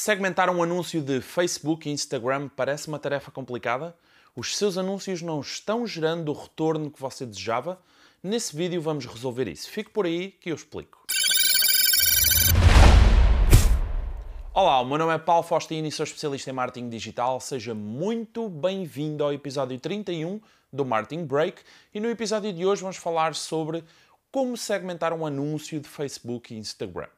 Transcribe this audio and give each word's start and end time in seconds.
Segmentar 0.00 0.48
um 0.48 0.62
anúncio 0.62 1.02
de 1.02 1.20
Facebook 1.20 1.88
e 1.88 1.92
Instagram 1.92 2.48
parece 2.54 2.86
uma 2.86 3.00
tarefa 3.00 3.32
complicada? 3.32 3.96
Os 4.36 4.56
seus 4.56 4.78
anúncios 4.78 5.22
não 5.22 5.40
estão 5.40 5.84
gerando 5.84 6.28
o 6.28 6.40
retorno 6.40 6.88
que 6.88 7.00
você 7.00 7.26
desejava? 7.26 7.80
Nesse 8.22 8.54
vídeo 8.54 8.80
vamos 8.80 9.06
resolver 9.06 9.48
isso. 9.48 9.68
Fique 9.68 9.90
por 9.90 10.06
aí 10.06 10.30
que 10.30 10.52
eu 10.52 10.54
explico. 10.54 11.04
Olá, 14.54 14.80
o 14.80 14.84
meu 14.84 14.98
nome 14.98 15.14
é 15.14 15.18
Paulo 15.18 15.42
Faustino 15.42 15.88
e 15.88 15.90
sou 15.90 16.04
especialista 16.04 16.48
em 16.50 16.52
marketing 16.52 16.88
digital. 16.88 17.40
Seja 17.40 17.74
muito 17.74 18.48
bem-vindo 18.48 19.24
ao 19.24 19.32
episódio 19.32 19.80
31 19.80 20.40
do 20.72 20.84
Marketing 20.84 21.24
Break. 21.24 21.60
E 21.92 21.98
no 21.98 22.08
episódio 22.08 22.52
de 22.52 22.64
hoje 22.64 22.82
vamos 22.82 22.98
falar 22.98 23.34
sobre 23.34 23.82
como 24.30 24.56
segmentar 24.56 25.12
um 25.12 25.26
anúncio 25.26 25.80
de 25.80 25.88
Facebook 25.88 26.54
e 26.54 26.56
Instagram. 26.56 27.08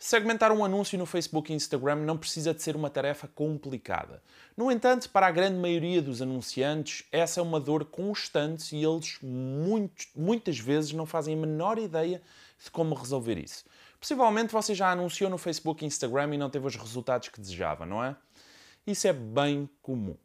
Segmentar 0.00 0.52
um 0.52 0.64
anúncio 0.64 0.96
no 0.96 1.04
Facebook 1.04 1.52
e 1.52 1.56
Instagram 1.56 1.96
não 1.96 2.16
precisa 2.16 2.54
de 2.54 2.62
ser 2.62 2.76
uma 2.76 2.88
tarefa 2.88 3.26
complicada. 3.26 4.22
No 4.56 4.70
entanto, 4.70 5.10
para 5.10 5.26
a 5.26 5.30
grande 5.32 5.58
maioria 5.58 6.00
dos 6.00 6.22
anunciantes, 6.22 7.04
essa 7.10 7.40
é 7.40 7.42
uma 7.42 7.58
dor 7.58 7.84
constante 7.84 8.76
e 8.76 8.84
eles 8.84 9.18
muito, 9.20 10.06
muitas 10.14 10.56
vezes 10.56 10.92
não 10.92 11.04
fazem 11.04 11.34
a 11.34 11.36
menor 11.36 11.78
ideia 11.78 12.22
de 12.62 12.70
como 12.70 12.94
resolver 12.94 13.38
isso. 13.38 13.64
Possivelmente 13.98 14.52
você 14.52 14.72
já 14.72 14.92
anunciou 14.92 15.28
no 15.28 15.36
Facebook 15.36 15.84
e 15.84 15.88
Instagram 15.88 16.32
e 16.32 16.38
não 16.38 16.48
teve 16.48 16.68
os 16.68 16.76
resultados 16.76 17.28
que 17.28 17.40
desejava, 17.40 17.84
não 17.84 18.02
é? 18.02 18.14
Isso 18.86 19.08
é 19.08 19.12
bem 19.12 19.68
comum. 19.82 20.16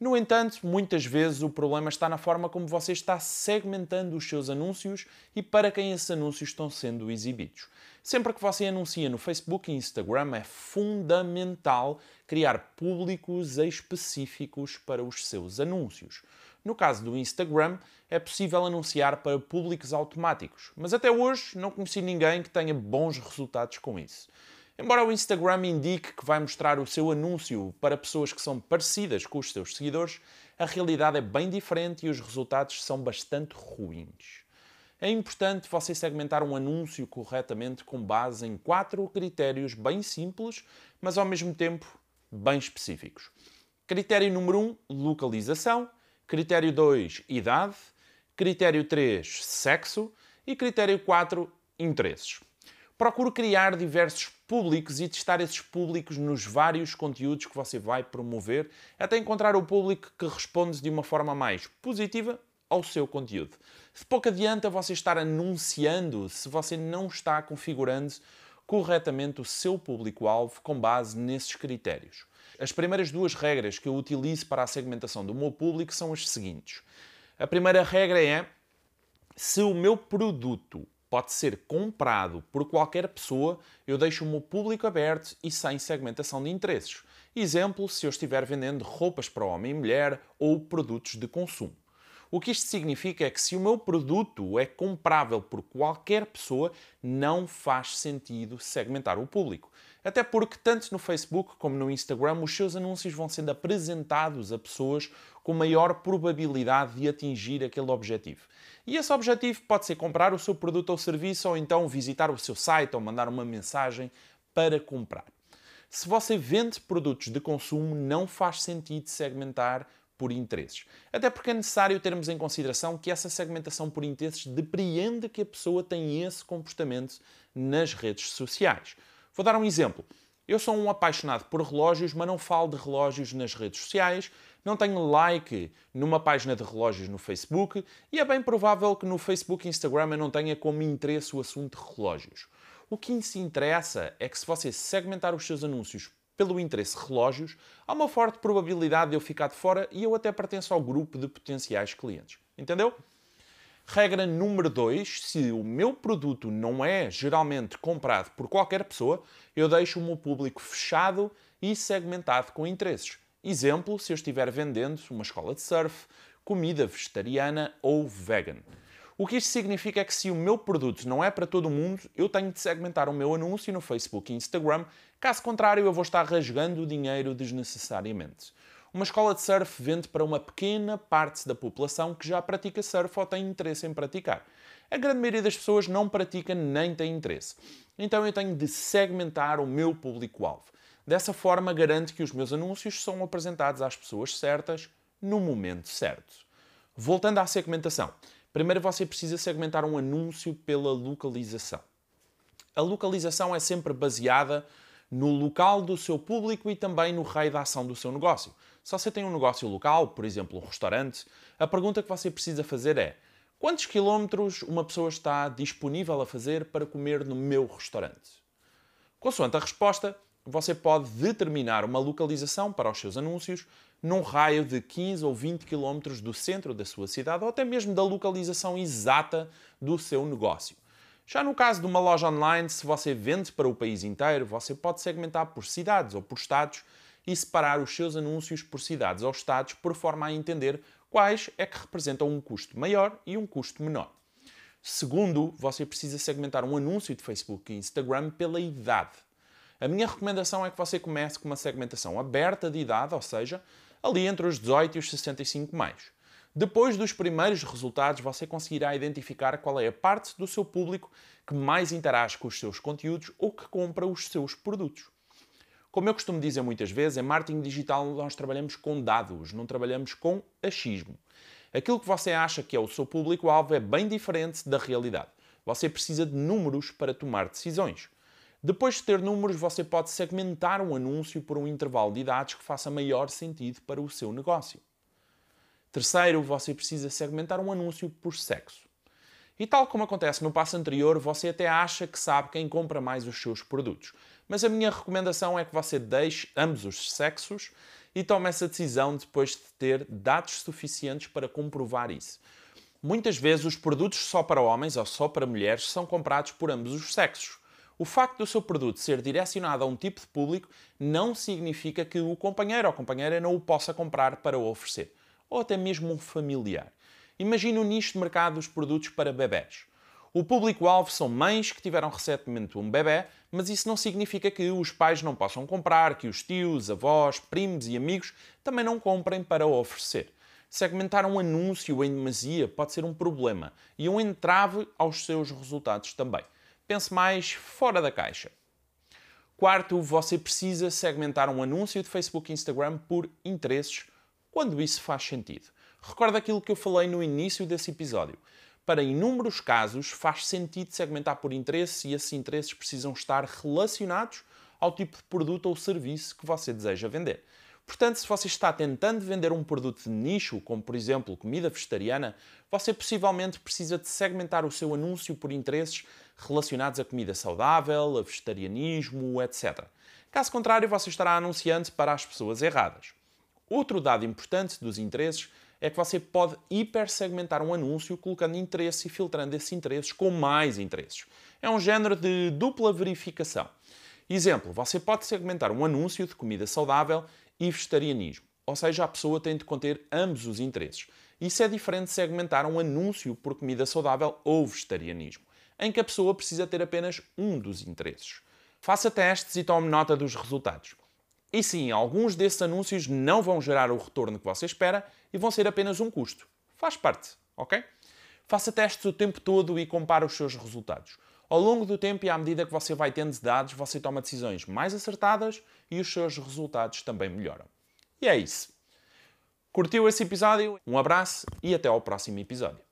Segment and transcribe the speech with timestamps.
[0.00, 4.48] No entanto, muitas vezes o problema está na forma como você está segmentando os seus
[4.48, 5.04] anúncios
[5.36, 7.68] e para quem esses anúncios estão sendo exibidos.
[8.02, 15.26] Sempre que você anuncia no Facebook e Instagram, é fundamental criar públicos específicos para os
[15.26, 16.22] seus anúncios.
[16.64, 22.00] No caso do Instagram, é possível anunciar para públicos automáticos, mas até hoje não conheci
[22.00, 24.30] ninguém que tenha bons resultados com isso.
[24.80, 29.26] Embora o Instagram indique que vai mostrar o seu anúncio para pessoas que são parecidas
[29.26, 30.22] com os seus seguidores,
[30.58, 34.40] a realidade é bem diferente e os resultados são bastante ruins.
[34.98, 40.64] É importante você segmentar um anúncio corretamente com base em quatro critérios bem simples,
[40.98, 41.86] mas ao mesmo tempo
[42.32, 43.30] bem específicos.
[43.86, 45.90] Critério número 1, um, localização.
[46.26, 47.76] Critério 2, idade.
[48.34, 50.10] Critério 3, sexo.
[50.46, 52.40] E critério 4, interesses.
[53.00, 58.68] Procure criar diversos públicos e testar esses públicos nos vários conteúdos que você vai promover,
[58.98, 63.56] até encontrar o público que responde de uma forma mais positiva ao seu conteúdo.
[63.98, 68.12] De pouco adianta você estar anunciando se você não está configurando
[68.66, 72.26] corretamente o seu público-alvo com base nesses critérios.
[72.58, 76.28] As primeiras duas regras que eu utilizo para a segmentação do meu público são as
[76.28, 76.82] seguintes.
[77.38, 78.44] A primeira regra é:
[79.34, 84.86] se o meu produto pode ser comprado por qualquer pessoa, eu deixo o meu público
[84.86, 87.02] aberto e sem segmentação de interesses.
[87.34, 91.76] Exemplo, se eu estiver vendendo roupas para homem e mulher ou produtos de consumo.
[92.30, 96.70] O que isto significa é que se o meu produto é comprável por qualquer pessoa,
[97.02, 99.68] não faz sentido segmentar o público.
[100.04, 104.58] Até porque, tanto no Facebook como no Instagram, os seus anúncios vão sendo apresentados a
[104.58, 105.10] pessoas
[105.42, 108.46] com maior probabilidade de atingir aquele objetivo.
[108.86, 112.38] E esse objetivo pode ser comprar o seu produto ou serviço, ou então visitar o
[112.38, 114.10] seu site ou mandar uma mensagem
[114.54, 115.24] para comprar.
[115.88, 119.86] Se você vende produtos de consumo, não faz sentido segmentar
[120.16, 120.84] por interesses.
[121.12, 125.46] Até porque é necessário termos em consideração que essa segmentação por interesses depreende que a
[125.46, 127.18] pessoa tem esse comportamento
[127.54, 128.96] nas redes sociais.
[129.34, 130.04] Vou dar um exemplo.
[130.46, 134.32] Eu sou um apaixonado por relógios, mas não falo de relógios nas redes sociais,
[134.64, 139.16] não tenho like numa página de relógios no Facebook e é bem provável que no
[139.16, 142.48] Facebook e Instagram eu não tenha como interesse o assunto de relógios.
[142.90, 147.56] O que se interessa é que se você segmentar os seus anúncios pelo interesse relógios,
[147.86, 151.16] há uma forte probabilidade de eu ficar de fora e eu até pertenço ao grupo
[151.16, 152.38] de potenciais clientes.
[152.58, 152.92] Entendeu?
[153.92, 159.20] Regra número 2: se o meu produto não é geralmente comprado por qualquer pessoa,
[159.56, 161.28] eu deixo o meu público fechado
[161.60, 163.18] e segmentado com interesses.
[163.42, 166.06] Exemplo, se eu estiver vendendo uma escola de surf,
[166.44, 168.58] comida vegetariana ou vegan.
[169.18, 172.02] O que isto significa é que se o meu produto não é para todo mundo,
[172.16, 174.84] eu tenho de segmentar o meu anúncio no Facebook e Instagram,
[175.18, 178.52] caso contrário eu vou estar rasgando o dinheiro desnecessariamente.
[178.92, 183.16] Uma escola de surf vende para uma pequena parte da população que já pratica surf
[183.16, 184.44] ou tem interesse em praticar.
[184.90, 187.54] A grande maioria das pessoas não pratica nem tem interesse.
[187.96, 190.64] Então eu tenho de segmentar o meu público-alvo.
[191.06, 194.90] Dessa forma, garanto que os meus anúncios são apresentados às pessoas certas
[195.22, 196.34] no momento certo.
[196.96, 198.12] Voltando à segmentação.
[198.52, 201.80] Primeiro você precisa segmentar um anúncio pela localização.
[202.74, 204.66] A localização é sempre baseada
[205.08, 208.52] no local do seu público e também no raio da ação do seu negócio.
[208.82, 211.26] Se você tem um negócio local, por exemplo, um restaurante,
[211.58, 213.16] a pergunta que você precisa fazer é:
[213.58, 218.40] quantos quilómetros uma pessoa está disponível a fazer para comer no meu restaurante?
[219.18, 223.66] Consoante a resposta, você pode determinar uma localização para os seus anúncios
[224.02, 227.94] num raio de 15 ou 20 km do centro da sua cidade ou até mesmo
[227.94, 229.50] da localização exata
[229.80, 230.74] do seu negócio.
[231.26, 234.74] Já no caso de uma loja online, se você vende para o país inteiro, você
[234.74, 236.82] pode segmentar por cidades ou por estados
[237.30, 241.64] e separar os seus anúncios por cidades ou estados por forma a entender quais é
[241.64, 244.12] que representam um custo maior e um custo menor.
[244.82, 249.18] Segundo, você precisa segmentar um anúncio de Facebook e Instagram pela idade.
[249.80, 253.62] A minha recomendação é que você comece com uma segmentação aberta de idade, ou seja,
[254.02, 256.10] ali entre os 18 e os 65 mais.
[256.54, 261.12] Depois dos primeiros resultados, você conseguirá identificar qual é a parte do seu público
[261.46, 265.08] que mais interage com os seus conteúdos ou que compra os seus produtos.
[265.92, 270.14] Como eu costumo dizer muitas vezes, em marketing digital nós trabalhamos com dados, não trabalhamos
[270.14, 271.18] com achismo.
[271.74, 275.30] Aquilo que você acha que é o seu público-alvo é bem diferente da realidade.
[275.66, 278.08] Você precisa de números para tomar decisões.
[278.62, 282.62] Depois de ter números, você pode segmentar um anúncio por um intervalo de idades que
[282.62, 284.80] faça maior sentido para o seu negócio.
[285.90, 288.89] Terceiro, você precisa segmentar um anúncio por sexo.
[289.60, 293.26] E tal como acontece no passo anterior, você até acha que sabe quem compra mais
[293.26, 294.14] os seus produtos.
[294.48, 297.70] Mas a minha recomendação é que você deixe ambos os sexos
[298.14, 302.40] e tome essa decisão depois de ter dados suficientes para comprovar isso.
[303.02, 306.94] Muitas vezes os produtos só para homens ou só para mulheres são comprados por ambos
[306.94, 307.58] os sexos.
[307.98, 312.18] O facto do seu produto ser direcionado a um tipo de público não significa que
[312.18, 315.14] o companheiro ou companheira não o possa comprar para o oferecer
[315.50, 316.90] ou até mesmo um familiar.
[317.40, 319.86] Imagine o nicho de mercado dos produtos para bebés.
[320.30, 324.92] O público-alvo são mães que tiveram recentemente um bebê, mas isso não significa que os
[324.92, 329.66] pais não possam comprar, que os tios, avós, primos e amigos também não comprem para
[329.66, 330.30] oferecer.
[330.68, 336.12] Segmentar um anúncio em demasia pode ser um problema e um entrave aos seus resultados
[336.12, 336.44] também.
[336.86, 338.52] Pense mais fora da caixa.
[339.56, 344.04] Quarto, você precisa segmentar um anúncio de Facebook e Instagram por interesses
[344.50, 345.70] quando isso faz sentido.
[346.02, 348.38] Recorda aquilo que eu falei no início desse episódio.
[348.86, 354.42] Para inúmeros casos, faz sentido segmentar por interesse e esses interesses precisam estar relacionados
[354.80, 357.44] ao tipo de produto ou serviço que você deseja vender.
[357.86, 362.36] Portanto, se você está tentando vender um produto de nicho, como por exemplo comida vegetariana,
[362.70, 366.04] você possivelmente precisa de segmentar o seu anúncio por interesses
[366.36, 369.84] relacionados a comida saudável, a vegetarianismo, etc.
[370.30, 373.12] Caso contrário, você estará anunciando para as pessoas erradas.
[373.68, 375.50] Outro dado importante dos interesses
[375.80, 380.78] é que você pode hipersegmentar um anúncio colocando interesse e filtrando esses interesses com mais
[380.78, 381.24] interesses.
[381.62, 383.68] É um género de dupla verificação.
[384.28, 387.24] Exemplo, você pode segmentar um anúncio de comida saudável
[387.58, 391.06] e vegetarianismo, ou seja, a pessoa tem de conter ambos os interesses.
[391.40, 395.44] Isso é diferente de segmentar um anúncio por comida saudável ou vegetarianismo,
[395.78, 398.42] em que a pessoa precisa ter apenas um dos interesses.
[398.80, 400.94] Faça testes e tome nota dos resultados.
[401.52, 405.50] E sim, alguns desses anúncios não vão gerar o retorno que você espera e vão
[405.50, 406.46] ser apenas um custo.
[406.76, 407.82] Faz parte, ok?
[408.46, 411.18] Faça testes o tempo todo e compare os seus resultados.
[411.48, 414.66] Ao longo do tempo e à medida que você vai tendo dados, você toma decisões
[414.66, 415.60] mais acertadas
[415.90, 417.66] e os seus resultados também melhoram.
[418.22, 418.72] E é isso.
[419.72, 420.80] Curtiu esse episódio?
[420.86, 422.89] Um abraço e até ao próximo episódio.